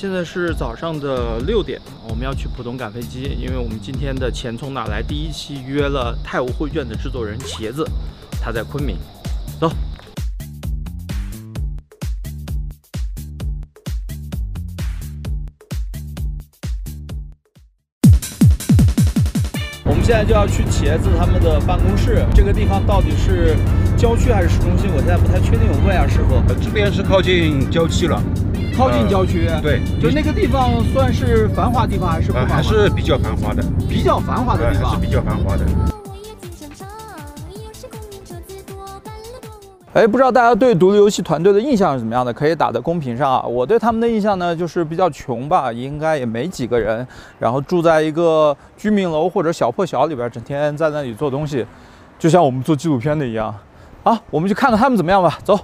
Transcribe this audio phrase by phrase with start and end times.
[0.00, 7.88] 现在是早上的六点，我们要去浦东赶飞机，因为我们今天的钱从哪来第一期约了泰晤会卷的制作人茄子，
[8.42, 8.96] 他在昆明，
[9.60, 9.70] 走。
[19.84, 23.56] 我们现在就要去茄子他们的办公室，这个地方到底是
[23.96, 24.90] 郊区还是市中心？
[24.92, 26.42] 我现在不太确定，我问一下师傅。
[26.60, 28.20] 这边是靠近郊区了，
[28.76, 32.56] 靠近郊区，对，就那个地方算是繁华地方还是不呃繁华？
[32.56, 35.00] 还是比较繁华的，比较繁华的地方是。
[35.00, 35.64] 比较繁华的。
[39.92, 42.32] 哎，不知道大家对独立游戏团队的印象是怎么样的？
[42.32, 43.46] 可以打在公屏上啊。
[43.46, 47.06] 我对他们的印象呢，就是比较穷吧，应该也没几个人，
[47.38, 51.64] 然后住在一个居民楼或者小破小里边，整天在那里做东西，
[52.18, 53.54] 就像我们做纪录片的一样。
[54.02, 55.56] 好，我们去看看他们怎么样吧，走。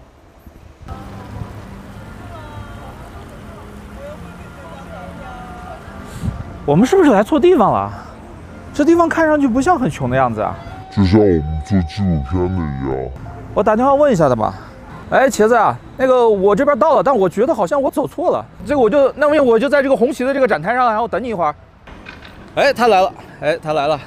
[6.66, 7.90] 我们是不是来错地方了？
[8.72, 10.56] 这地方看上去不像很穷的样子啊。
[10.94, 13.10] 就像我们做纪录片的一样。
[13.54, 14.54] 我打电话问一下的吧。
[15.10, 18.44] 哎，茄子啊，那个我这边到了，但我觉得好像我走错了。
[18.64, 21.54] 这个我就那么我就在这个红旗的这个展台上，然后等你一会儿。
[22.54, 24.00] 哎，他来了，哎，他来了，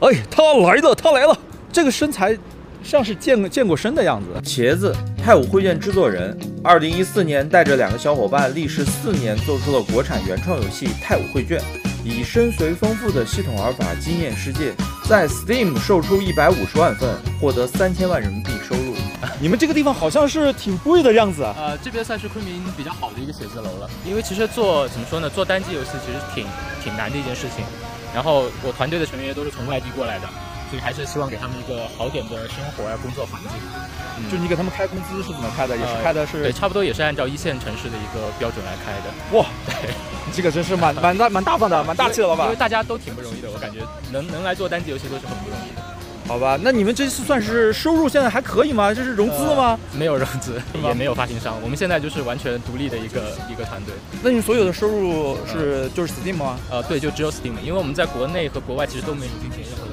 [0.00, 1.36] 哎，他来了，他来了。
[1.72, 2.38] 这个身材
[2.84, 4.26] 像是健健过身的样子。
[4.42, 11.60] 茄子，泰晤绘卷制作人，二零一四年带着两个小伙伴，历时四年做出了国产原创游戏《泰晤绘卷》，
[12.04, 14.72] 以深邃丰富的系统玩法惊艳世界，
[15.08, 17.08] 在 Steam 售出一百五十万份，
[17.40, 18.96] 获得三千万人民币收入。
[19.40, 21.54] 你们这个地方好像是挺贵的样子啊。
[21.56, 26.44] 呃，这边算是昆明比较好的一个写字楼了，因为其实做怎么说呢，做单机游戏其实挺
[26.82, 27.64] 挺难的一件事情。
[28.12, 30.28] 然后我团队的成员都是从外地过来的，
[30.72, 34.30] 所以还是希望给他们一个好点的生活呀、工作环境。
[34.30, 35.76] 就你给他们开工资是怎么开的？
[35.76, 39.36] 也是呃开的是、对，差不多也是按照一线城市的一个标准来开的。
[39.36, 39.44] 哇，
[40.24, 42.56] 你这个真是蛮蛮大蛮大方的，蛮大气的，老板因为。
[42.56, 45.82] 大家都挺不容易的，我感觉能能来做单机游戏都是很不容易的。
[46.28, 48.94] 好吧，那你们这次算是收入现在还可以吗？
[48.94, 49.78] 这是融资了吗？
[49.92, 53.92] 没有融资，也没有发行商，我们现在就是完全独立的一个一个团队。
[54.22, 56.56] 那你们所有的收入是就是 Steam 吗？
[56.70, 59.91] 呃，对，就只有 Steam，因为我们在国内和国外其实都没有进行任何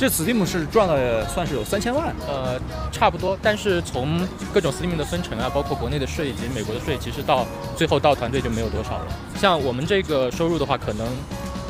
[0.00, 2.14] 这 Steam 是赚了算是有三千万。
[2.26, 2.58] 呃，
[2.90, 7.46] 差不多，但是从各种 Steam 的分成啊，包括国内的税以及美国的税，其实到
[7.76, 9.06] 最后到团队就没有多少了。
[9.38, 11.06] 像我们这个收入的话，可能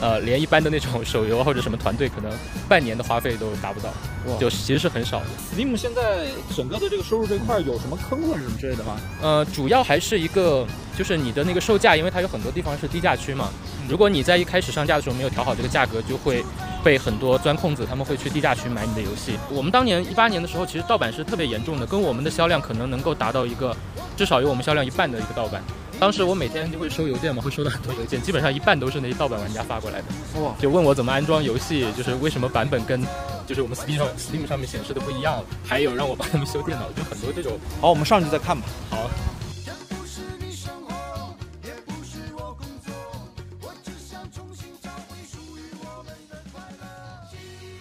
[0.01, 2.31] 呃连一般的那种手游或者什么团队，可能
[2.69, 3.91] 半年的花费都达不到，
[4.39, 5.27] 就其实是很少的。
[5.53, 8.97] Steam 现在整个的这个收入这一块有什么坑或者什么之类的吗？
[9.21, 10.65] 呃，主要还是一个
[10.97, 13.49] 就是你的那个售价，因为它有很多地方是低价区嘛。
[13.89, 16.45] 如果你在一开始上架的时候没有调好这个价格，就会
[16.83, 19.39] 被很多钻空子，他们会去低价区买你的游戏。
[19.51, 23.77] 我们当年一八年的时候，其实盗版是特别严重的，跟我们的销量可能能够达到一个
[24.17, 25.63] 至少有我们销量一半的一个盗版。
[25.99, 30.07] 当时我每天就会收邮件嘛，会收到很多邮件，基本上一半都是那些盗版玩家发过来的。
[30.41, 33.05] 哇，就问我怎么安装游戏，就是为什么版本跟
[33.47, 37.59] 就是我们 Steam 上 Steam 上面显示的不一样，还有让我帮他们修电脑，就很多这种。
[37.83, 38.67] 好，我们上去再看吧。
[38.89, 39.00] 好，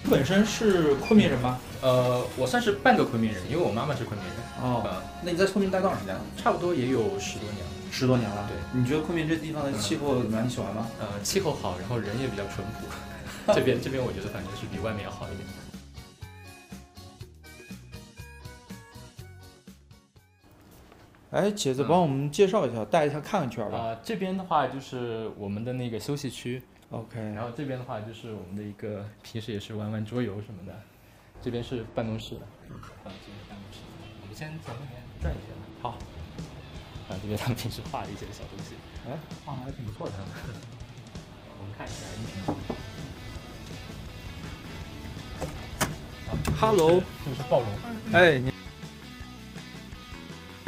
[0.09, 1.59] 本身是昆明人吗？
[1.81, 4.35] 呃，我算是半个昆明人，因为我妈妈是昆明人。
[4.61, 4.83] 哦，
[5.23, 6.21] 那你在昆明待多长时间了？
[6.35, 7.71] 差不多也有十多年了。
[7.91, 8.49] 十多年了。
[8.49, 10.45] 对，你觉得昆明这地方的气候怎么样？
[10.45, 10.87] 你喜欢吗？
[10.99, 12.87] 呃，气候好，然后人也比较淳朴。
[13.53, 15.47] 这边这边我觉得反正是比外面要好一点。
[21.31, 23.77] 哎，茄子，帮我们介绍一下，带一下看看圈吧。
[23.77, 26.61] 啊、这边的话就是我们的那个休息区，
[26.91, 30.73] OK，然后这边的话就是我们的一个平时也是玩玩桌游什么的。
[31.41, 32.45] 这边是办公室的，啊，
[33.05, 33.79] 这边是办公室。
[34.21, 35.55] 我们先从那边转一圈。
[35.81, 35.89] 好。
[37.07, 38.75] 啊，这边他们平时画的一些小东西，
[39.07, 40.13] 哎，画的还挺不错的。
[41.59, 42.43] 我们看一下音频。
[46.59, 47.67] Hello，这个是暴龙。
[48.13, 48.51] 哎，你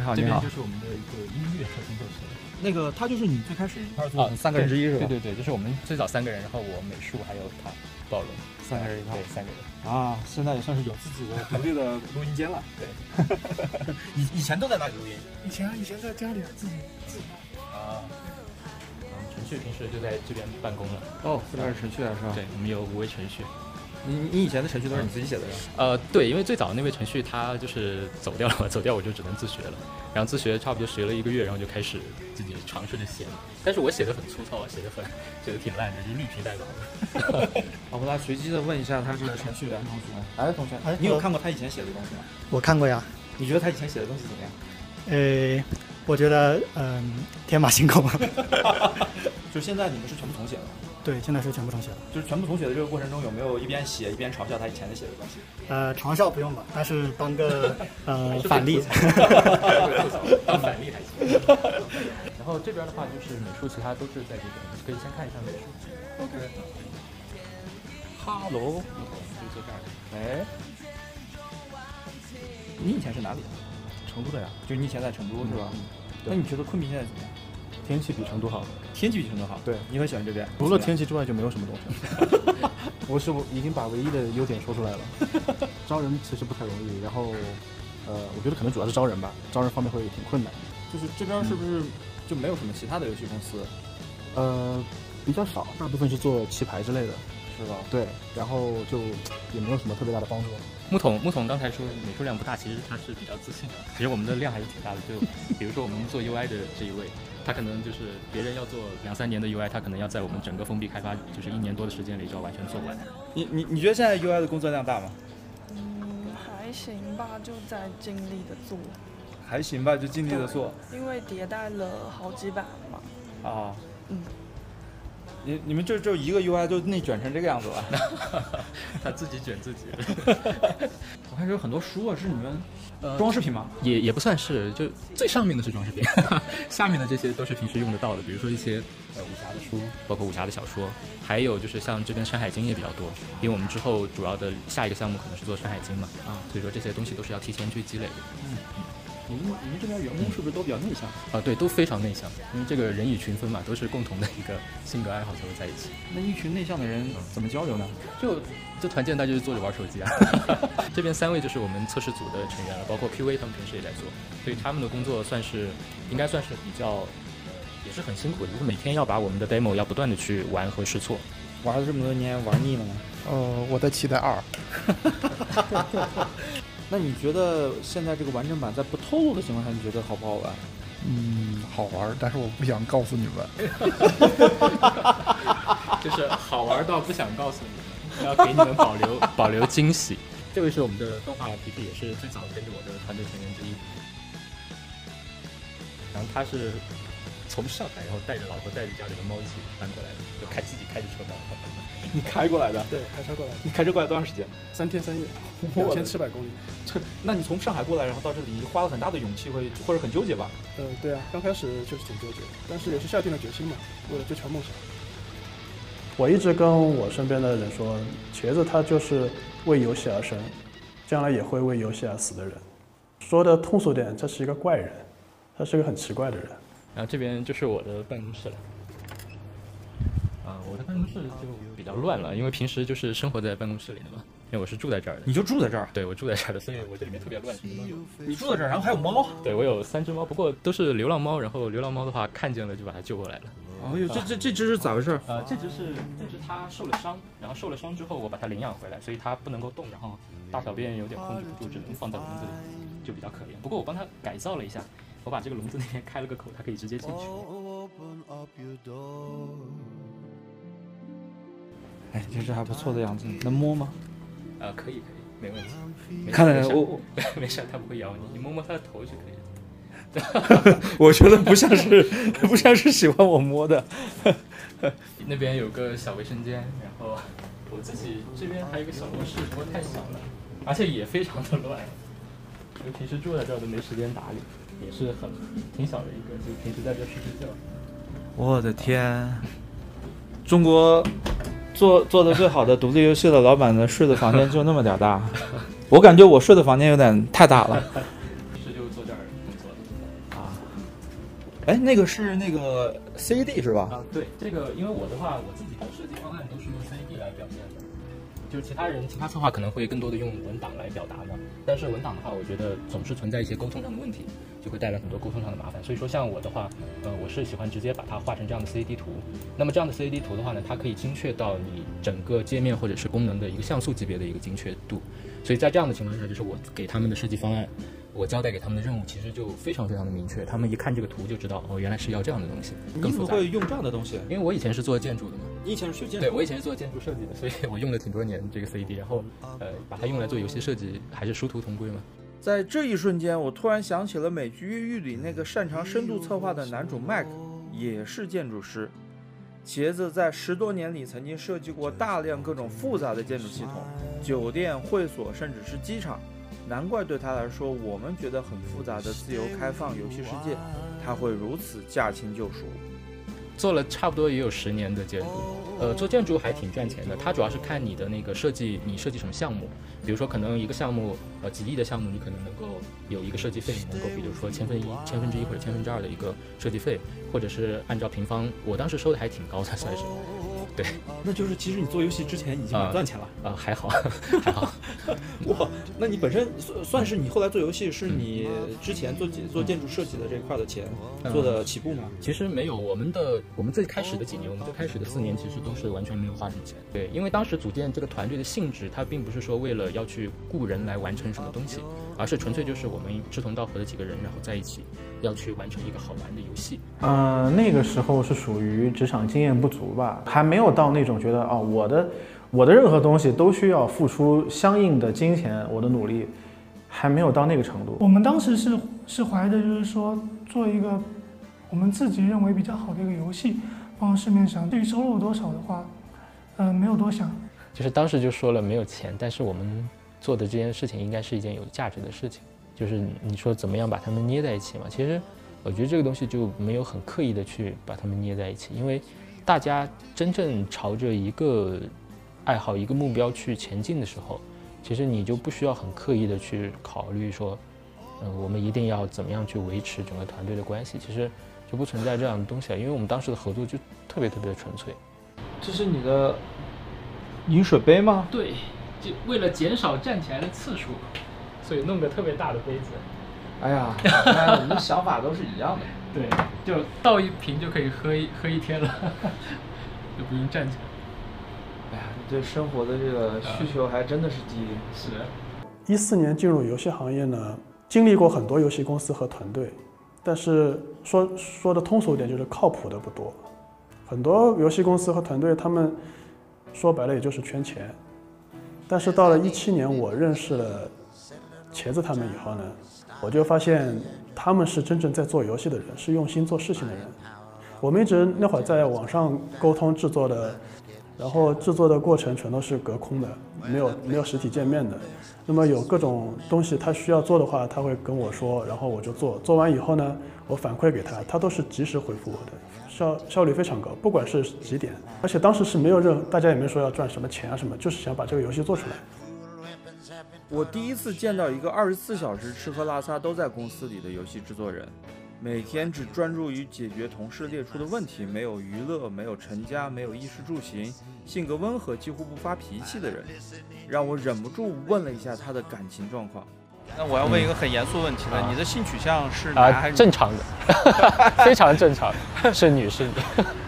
[0.02, 0.50] 你好，你好这边就。
[0.50, 2.26] 是我们的一个音乐和工作室。
[2.64, 5.06] 那个他就是你最开始一块做啊的三个人之一是吧？
[5.08, 7.70] 对对对，就是我们最早三个人，然后我美术还有他
[8.10, 8.28] 暴龙，
[8.68, 9.94] 三个人一块对，三个人。
[9.94, 12.64] 啊，现在也算是有自己的独立的录音间了。
[12.78, 13.38] 对，
[14.16, 15.14] 以以前都在哪里录音？
[15.46, 16.74] 以前以前在家里自己
[17.08, 17.24] 自己
[17.74, 18.02] 啊，
[19.02, 21.02] 嗯，程序平时就在这边办公了。
[21.24, 22.32] 哦，这边是程序员是吧？
[22.36, 23.44] 对，我们有五位程序。
[24.06, 25.54] 你你以前的程序都是你自己写的呀？
[25.78, 29.74] 呃，对，因为最早那位程序他就是走掉了嘛， 走掉我就只能自学了。
[30.14, 31.98] 然后自学差不多学了一个月，然后就开始
[32.36, 33.32] 自己尝试着写了。
[33.64, 35.06] 但是我写的很粗糙啊，写的很
[35.46, 36.52] 写的挺烂的，就绿皮代。
[37.92, 40.06] 好，我来随机的问一下他这个程序员同学。
[40.36, 42.22] 哎，同学哎，你有看过他以前写的东西吗？
[42.50, 43.02] 我看过呀。
[43.38, 44.52] 你觉得他以前写的东西怎么样？
[45.10, 45.64] 呃，
[46.06, 48.04] 我觉得嗯，天马行空。
[49.54, 50.62] 就现在你们是全部重写的，
[51.04, 51.98] 对，现在是全部重写了。
[52.14, 55.40] 就是全部重写的这个过程中，有没有一边写一边嘲笑他以前的写的东西？
[55.68, 57.76] 呃，嘲笑不用吧，但是当个
[58.06, 58.82] 呃反例。
[60.46, 61.40] 当反例还行。
[62.38, 64.54] 然后这边的话就是美术，其他都是在这边，
[64.86, 65.66] 可以先看一下美术。
[66.24, 66.34] OK。
[68.24, 69.78] 哈喽，木头就坐这儿。
[70.14, 70.46] 哎，
[72.78, 73.48] 你以前是哪里的？
[74.14, 75.70] 成都的呀，就是你以前在成都是吧？
[76.26, 77.30] 那你觉得昆明现在怎么样？
[77.92, 78.66] 天气比成都好。
[78.94, 79.60] 天气比成都好。
[79.66, 80.48] 对，你很喜欢这边。
[80.58, 82.66] 除了天气之外就没有什么东西。
[83.10, 85.00] 我是我已经把唯一的优点说出来了。
[85.90, 87.34] 招人其实不太容易，然后
[88.08, 90.54] 呃，我觉得可能主要是招人吧，招人方面会挺困难。
[90.94, 91.82] 就是这边是不是
[92.30, 93.58] 就没有什么其他的游戏公司？
[94.36, 94.82] 呃，
[95.26, 97.14] 比较少，大部分是做棋牌之类的。
[97.64, 97.78] 是吧？
[97.90, 99.00] 对，然后就
[99.54, 100.50] 也没有什么特别大的帮助。
[100.90, 103.76] 木桶木桶刚才说美术量不大，其实他是比较自信的。
[103.96, 104.98] 其实我们的量还是挺大的。
[105.08, 105.20] 就
[105.58, 107.08] 比如说我们做 UI 的这一位，
[107.46, 112.98] 他可能就是别人要做两三年的 UI，他可能要在我们整个封闭开发就是一年多的时间里就要完全做完。
[113.34, 115.10] 你你你觉得现在 UI 的工作量大吗？
[115.74, 118.78] 嗯，还行吧，就在尽力的做。
[119.48, 120.74] 还行吧，就尽力的做。
[120.94, 123.50] 因为迭代了好几版嘛。
[123.50, 123.76] 啊。
[124.10, 124.22] 嗯。
[125.44, 127.84] 你你们就就一个 UI 就内卷成这个样子了，
[129.04, 129.86] 他自己卷自己。
[131.32, 132.62] 我看有很多书啊，是你们
[133.02, 133.66] 呃装饰品吗？
[133.82, 136.04] 也也不算是，就最上面的是装饰品，
[136.70, 138.82] 下面的这些都是平时用得到的，比如说一些
[139.16, 140.88] 呃武侠的书，包括武侠的小说，
[141.26, 143.10] 还有就是像这边《山海经》也比较多，
[143.42, 148.14] 因为我们之后主要的下一个项目可能是做《山海经》嘛，啊，所以说这些东西都是要提前去积累的。
[148.46, 148.84] 嗯嗯。
[149.32, 151.08] 你们你们这边员工是不是都比较内向？
[151.32, 155.90] 啊，对，都非常内向，因为这个人以群分嘛，都是共同的一个性格爱好才会在一起。
[156.14, 157.88] 那一群内向的人怎么交流呢？
[158.22, 158.42] 就
[158.82, 160.12] 就团建，大家就坐着玩手机啊。
[160.94, 164.04] 这边三位就是我们测试组的成员了，包括 PV 他们平时也在做，
[164.44, 165.70] 所以他们的工作算是
[166.12, 167.08] 应该算是比较
[167.86, 171.18] 也是很辛苦的，就是每天要把我们的 demo 要不断的去玩和试错。
[171.64, 172.94] 玩了这么多年，玩腻了吗？
[173.30, 174.44] 呃，我在期待二。
[176.92, 180.54] 那你觉得现在这个完整版在不透露的情况下，你觉得好不好玩？
[181.08, 183.48] 嗯，好玩，但是我不想告诉你们。
[186.04, 187.70] 就是好玩到不想告诉你
[188.22, 190.18] 们，要给你们保留 保留惊喜。
[190.54, 193.74] 这位是我们的动画 PP，也是最早跟着我的团队成员之一。
[196.14, 196.74] 然后他是
[197.52, 201.36] 从上海，然后带着老婆带着家里的猫一起搬过来的，就开自己开着车搬。
[202.14, 202.82] 你开过来的？
[202.90, 203.58] 对，开车过来的。
[203.62, 204.48] 你开车过来多长时间？
[204.72, 205.26] 三天三夜，
[205.76, 206.48] 两千七百公里。
[206.86, 210.50] 这，那你从上海过来，然后到这里，花了很大的勇气，会或者很纠结吧？
[210.78, 212.40] 呃，对啊，刚开始就是挺纠结，
[212.70, 213.76] 但是也是下定了决心嘛，
[214.12, 214.72] 为了追求梦想。
[216.18, 217.98] 我一直跟我身边的人说，
[218.34, 219.30] 茄子他就是
[219.66, 220.38] 为游戏而生，
[221.08, 222.54] 将来也会为游戏而死的人。
[223.20, 224.92] 说的通俗点，这是一个怪人，
[225.58, 226.48] 他是个很奇怪的人。
[226.96, 228.56] 然后这边就是我的办公室了。
[230.46, 235.24] 啊，我的办公室就比较乱了，因为平时就是生活在办公室里的嘛，因为我是住在这儿的。
[235.26, 235.88] 你就住在这儿？
[235.94, 237.56] 对，我住在这儿的，所以我这里面特别乱。
[238.18, 239.28] 你住在这儿，然后还有猫？
[239.44, 241.40] 对，我有三只猫，不过都是流浪猫。
[241.40, 243.44] 然后流浪猫的话，看见了就把它救过来了。
[243.84, 245.20] 哎呦，这这这只是咋回事？
[245.28, 250.18] 呃，这只是这只它受了伤，然后受了伤之后，我把它领养回来，所以它不能够动，然后
[250.52, 253.56] 大小便有点控制不住，只能放在笼子里，就比较可怜。
[253.62, 254.82] 不过我帮它改造了一下，
[255.24, 257.24] 我把这个笼子那边开了个口，它可以直接进去。
[262.14, 263.90] 哎，其实还不错的样子，能摸吗？
[264.60, 265.70] 啊，可以可以，没问题。
[266.32, 267.00] 看来我
[267.40, 269.38] 没事，它不会咬你，你摸摸它的头就可以了。
[271.00, 272.04] 我觉得不像是
[272.42, 273.86] 不像是喜欢我摸的。
[275.26, 277.18] 那边有个小卫生间，然后
[277.70, 280.20] 我自己这边还有一个小卧室，不过太小了，
[280.66, 281.80] 而且也非常的乱。
[282.80, 284.38] 因为平时住在这儿都没时间打理，
[284.86, 285.30] 也是很
[285.76, 287.48] 挺小的一个，就平时在这睡睡觉。
[288.36, 289.32] 我的天，
[290.46, 291.06] 中国
[291.74, 295.22] 做做的最好的独立游戏的老板的睡的房间就那么点大，
[295.90, 297.84] 我感觉我睡的房间有点太大了。
[298.64, 299.70] 是就坐这儿工作
[300.32, 300.50] 的啊。
[301.68, 303.90] 哎，那个是那个 CAD 是吧？
[303.92, 307.81] 啊，对，这个因为我的话，我自己的设计方案都是用 CAD 来表现的。
[308.52, 314.26] 就是其他人、其他策划可能会更多的用文档来表达嘛，但是文档的话，我觉得总是存在一些沟通上的问题，
[314.64, 315.82] 就会带来很多沟通上的麻烦。
[315.82, 316.70] 所以说，像我的话，
[317.04, 319.06] 呃，我是喜欢直接把它画成这样的 CAD 图。
[319.58, 325.02] 那么这样的 CAD 图的话呢，它可以精确到你整个界面或者是功能的一个像素级别的一个精确度。
[325.46, 327.66] 所以在这样的情况下，就是我给他们的设计方案，
[328.14, 332.74] 我交代给他们的任务其实就非常非常的明确，他们一看这个图就知道，哦，原来是要这样的东西。
[332.94, 334.20] 你怎么会用这样的东西？
[334.30, 335.44] 因为我以前是做建筑的嘛。
[335.64, 336.28] 你以前是学建筑？
[336.28, 339.24] 对，我以前是做建筑设计的，所以我用了挺多年这个 CAD，然后
[339.60, 342.02] 呃，把它用来做游戏设计，还是殊途同归嘛。
[342.40, 347.30] 在这一瞬间，我突然想起了美剧《越狱》里那个擅长深度策划的男主麦克，
[347.72, 348.90] 也是建筑师。
[349.64, 353.84] 茄子在十多年里曾经设计过大量各种复杂的建筑系统，
[354.24, 356.20] 酒店、会所，甚至是机场。
[356.68, 360.58] 难怪对他来说，我们觉得很复杂的自由开放游戏世界，
[361.06, 362.66] 他会如此驾轻就熟。
[363.62, 365.28] 做了差不多也有十年的建筑，
[365.80, 367.16] 呃，做建筑还挺赚钱的。
[367.16, 369.70] 它主要是看你的那个设计，你设计什么项目。
[370.04, 377.00] 比如说，可能一个项目，呃，几亿的项目，你可能能够有一个设计费，能够比如说千分一、千分之一或者千分之二的一个设计费，
[377.32, 380.02] 或者是按照平方，我当时收的还挺高的，算是。
[380.76, 380.86] 对，
[381.24, 383.90] 那就是其实你做游戏之前已经蛮赚钱了啊，还好，
[384.44, 384.74] 还好。
[385.48, 388.48] 哇，那你本身算算是你后来做游戏是你
[388.82, 390.88] 之前做做建筑设计的这一块的钱
[391.32, 392.04] 做的起步吗？
[392.20, 396.78] 其实没有，我们的我们最开始的几年，我们最开始的四年其实都是完全没有花什么钱。
[396.94, 401.80] 对，因为当时组建这个团队的性质，它并不是说为了要去雇人来完成什么东西，
[402.18, 404.84] 而是纯粹就是我们志同道合的几个人，然后在一起
[405.22, 406.80] 要去完成一个好玩的游戏。
[407.00, 412.08] 呃，那个时候是属于职场经验不足吧，还没有到那种觉得哦，我的。
[412.54, 416.28] 我的任何东西都需要付出相应的金钱，我的努力
[416.90, 417.96] 还没有到那个程度。
[417.98, 421.02] 我们当时是是怀着就是说做一个
[421.70, 423.56] 我们自己认为比较好的一个游戏
[423.98, 425.86] 放到市面上，至于收入多少的话，
[426.58, 427.32] 呃，没有多想。
[427.74, 432.42] 就是当时就说了没有钱，但是我们做的这件事情应该是一件有价值的事情。
[432.82, 434.88] 就是你说怎么样把它们捏在一起嘛？
[434.90, 435.22] 其实
[435.64, 439.02] 我觉得这个东西就没有很刻意的去把它们捏在一起，因为
[439.46, 441.80] 大家真正朝着一个。
[442.44, 444.42] 爱好一个目标去前进的时候，
[444.82, 447.56] 其实你就不需要很刻意的去考虑说，
[448.24, 451.30] 嗯，我们一定要怎么样去维持整个团队的关系，其实
[451.72, 454.92] 就不存在这样的东西了，因为我们当时的合作就特别特别的纯粹。
[455.62, 456.36] 这是你的
[457.48, 458.28] 饮水杯吗？
[458.32, 458.54] 对，
[459.00, 460.90] 就为了减少站起来的次数，
[461.72, 462.90] 所以弄个特别大的杯子。
[463.62, 465.86] 哎呀， 我们的想法都是一样的。
[466.14, 466.30] 对，
[466.66, 468.94] 就倒一瓶就可以喝一喝一天了，
[470.20, 471.94] 就不用站起来。
[471.94, 474.68] 哎呀，对生活的这个需求还真的是低。
[474.94, 475.12] 是。
[475.88, 479.72] 一四年进入游戏行业呢，经历过很多游戏公司和团队，
[480.22, 483.34] 但是说说的通俗一点，就是靠谱的不多。
[484.06, 485.90] 很多游戏公司和团队，他们
[486.74, 487.90] 说白了也就是圈钱。
[488.90, 490.92] 但是到了一七年，我认识了
[491.74, 492.62] 茄子他们以后呢，
[493.22, 494.00] 我就发现
[494.36, 497.04] 他们是真正在做游戏的人，是用心做事情的人。
[497.80, 500.56] 我们一直那会儿在网上沟通制作的。
[501.18, 503.28] 然后制作的过程全都是隔空的，
[503.72, 504.98] 没有没有实体见面的。
[505.46, 509.38] 那么有各种东西他需要做的话，他会跟我说，然后我就做。
[509.44, 512.54] 做完以后呢，我反馈给他，他都是及时回复我的，
[512.90, 513.92] 效效率非常高。
[514.02, 518.96] 不管是几点，而且当时是没有任大家也没说要赚什么钱啊什么，就是想把这个游戏做出来。
[520.52, 524.86] 我第一次见到一个二十四小时吃喝拉撒都在公司里的游戏制作人。
[525.40, 530.94] 每天只专注于解决同事列出的问题，没有娱乐，没有成家，没有衣食住行，
[531.26, 533.24] 性格温和，几乎不发脾气的人，
[533.88, 536.46] 让我忍不住问了一下他的感情状况。
[536.98, 540.44] 那我要问一个很严肃问题了，你的性取向是男还是正常的？
[541.46, 542.14] 非常正常，
[542.54, 543.12] 是女是女。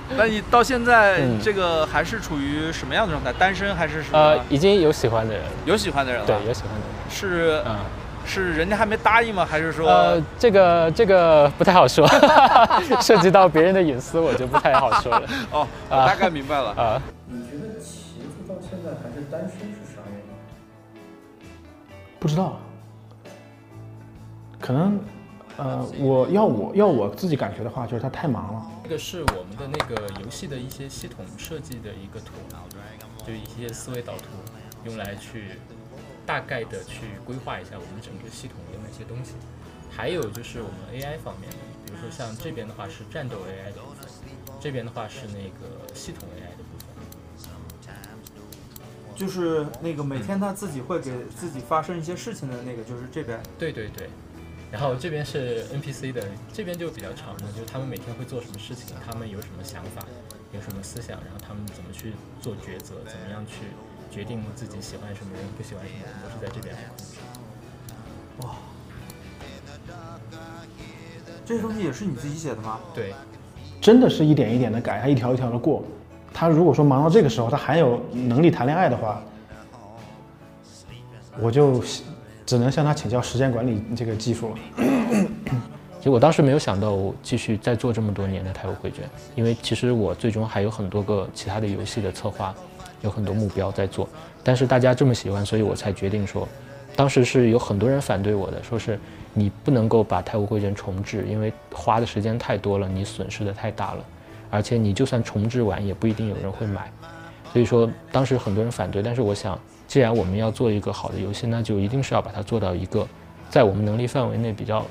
[0.17, 3.31] 那你到现在这个还是处于什么样的状态？
[3.33, 4.17] 单身还是什么？
[4.19, 6.27] 呃，已经有喜欢的人，有喜欢的人了。
[6.27, 7.09] 对，有喜欢的人。
[7.09, 7.75] 是，嗯。
[8.25, 9.45] 是人家还没答应吗？
[9.45, 9.85] 还是说？
[9.85, 12.07] 呃，这个这个不太好说，
[13.03, 15.27] 涉及到别人的隐私，我就不太好说了。
[15.51, 17.01] 哦，我大概明白了啊。
[17.27, 21.45] 你觉得茄子到现在还是单身是啥原因？
[22.17, 22.57] 不知道，
[24.57, 24.97] 可能，
[25.57, 28.61] 呃，我要我要我自己感觉的话，就是他太忙了。
[28.83, 32.33] 这个是我们的那个游戏的一些系统设计的一个图，
[33.25, 34.25] 就一些思维导图，
[34.85, 35.51] 用来去。
[36.25, 39.33] 大概的去规划一下我们整个系统有哪些东西，
[39.91, 44.07] 还有就是我们 AI 方面的，比如说像这边的话是战斗 AI 的部分，
[44.61, 46.87] 这边的话是那个系统 AI 的部分。
[49.13, 53.37] 就是那个每天他自己会给自己发生一些事情的那个，就是这边。
[53.59, 54.09] 对对对，
[54.73, 60.01] 然后这边是 NPC 的，这边就比较长的，就是他们每天会做什么事情，他们有什么想法，
[60.51, 63.67] 有什么思想，然后他们怎么去做抉择，怎么样去。
[64.09, 67.15] 决定自己喜欢什么人，不喜欢什么人，都是在这边来控制。
[68.41, 68.55] 哇，
[71.43, 72.79] 这些东西也是你自己写的吗？
[72.93, 73.11] 对，
[73.81, 75.83] 真的是一点一点的改，他一条一条的过。
[76.31, 79.23] 他如果说忙到这个时候，他还有能力谈恋爱的话，
[81.39, 81.81] 我就
[82.45, 84.55] 只能向他请教时间管理这个技术了。
[85.97, 89.03] 其实我当时没有想到我继续再做这么多年的泰晤绘卷，
[89.35, 92.53] 因为其实我最终还有很多个其他的游戏的策划。
[93.01, 94.07] 有很多目标在做，
[94.45, 96.47] 但是大家这么喜欢，所以我才决定说，
[96.95, 98.97] 当时是有很多人反对我的，说是
[99.33, 104.05] 你不能够把《太古绘卷》重置，因为花的时间太多了，你损失的太大了，
[104.49, 106.89] 而且你就算重置完，也不一定有人会买。
[107.51, 109.59] 所以说当时很多人反对，但是我想，
[109.93, 113.07] 既然我们要做一个好的游戏，那就一定是要把它做到一个
[113.47, 114.83] 在我们能力范围内比较，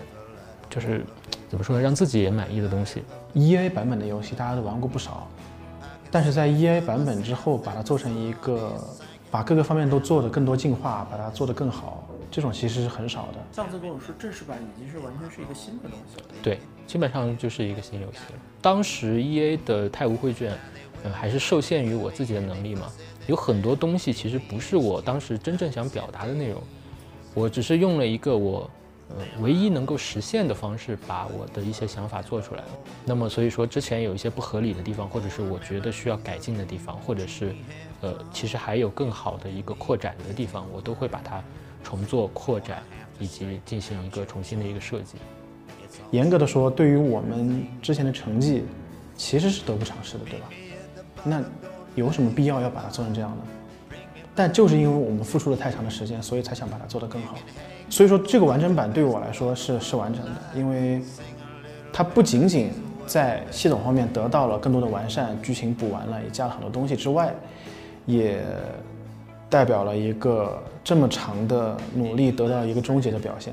[0.71, 1.05] 就是
[1.49, 3.03] 怎么说呢，让自己也满意的东西。
[3.33, 5.27] E A 版本的游戏大家都玩过不少，
[6.09, 8.81] 但是在 E A 版本之后，把它做成一个，
[9.29, 13.41] 把各个方面都做得更多进化，把它做得更好，这种其实是很少的。
[13.51, 16.27] 上次跟我说正式版已经是完全是一个新的东西了。
[16.41, 18.39] 对，基本上就是一个新游戏了。
[18.61, 20.57] 当时 E A 的太无绘卷，
[21.05, 22.91] 嗯，还是受限于我自己的能力嘛，
[23.27, 26.63] 有很多东西其实不是我当时真正想表达的内容，
[27.35, 28.71] 我只是用了一个我，
[29.11, 32.69] 呃，唯一能够实现的方式，把我的一些想法做出来了。
[33.05, 37.55] 那么所以说之前有一些不合理的地方，或者是我觉得需要改进的地方，或者是，
[38.01, 41.43] 呃，其实还有更好的一个扩展的地方，我都会把它
[41.83, 42.83] 重做、扩展，
[43.19, 45.17] 以及进行一个重新的一个设计。
[46.11, 48.63] 严格的说，对于我们之前的成绩，
[49.17, 50.47] 其实是得不偿失的，对吧？
[51.25, 51.43] 那
[51.95, 53.37] 有什么必要要把它做成这样呢？
[54.35, 57.37] 但就是因为我们付出了太长的时间，所以才想把它做得更好。
[57.91, 61.03] 所以说，这个完整版对我来说是是完整的，因为
[61.93, 62.71] 它不仅仅
[63.07, 67.35] 在系统方面得到了更多的完善，剧情补完了，也加了很多东西之外，
[68.07, 68.43] 也
[69.51, 73.53] 代表了一个这么长的努力得到一个终结的表现。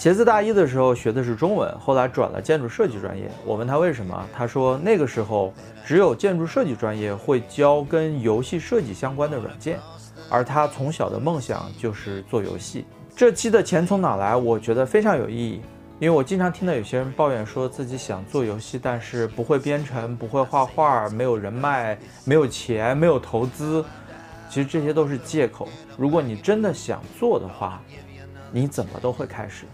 [0.00, 3.30] 茄子大一的时候学的是中文，后来转了建筑设计专业。
[3.44, 5.52] 我问他为什么，他说那个时候
[5.84, 9.78] 只有建筑设计专业会教跟游戏设计相关的软件，
[10.30, 12.86] 而他从小的梦想就是做游戏。
[13.14, 14.34] 这期的钱从哪来？
[14.34, 15.60] 我觉得非常有意义，
[15.98, 23.84] 因为我经常听到有些人抱怨说自己想做游戏，但是不会编程，不会画画，没有人脉，没有钱，没有投资。
[24.48, 25.68] 其实这些都是借口。
[25.98, 27.82] 如果你真的想做的话，
[28.50, 29.66] 你怎么都会开始。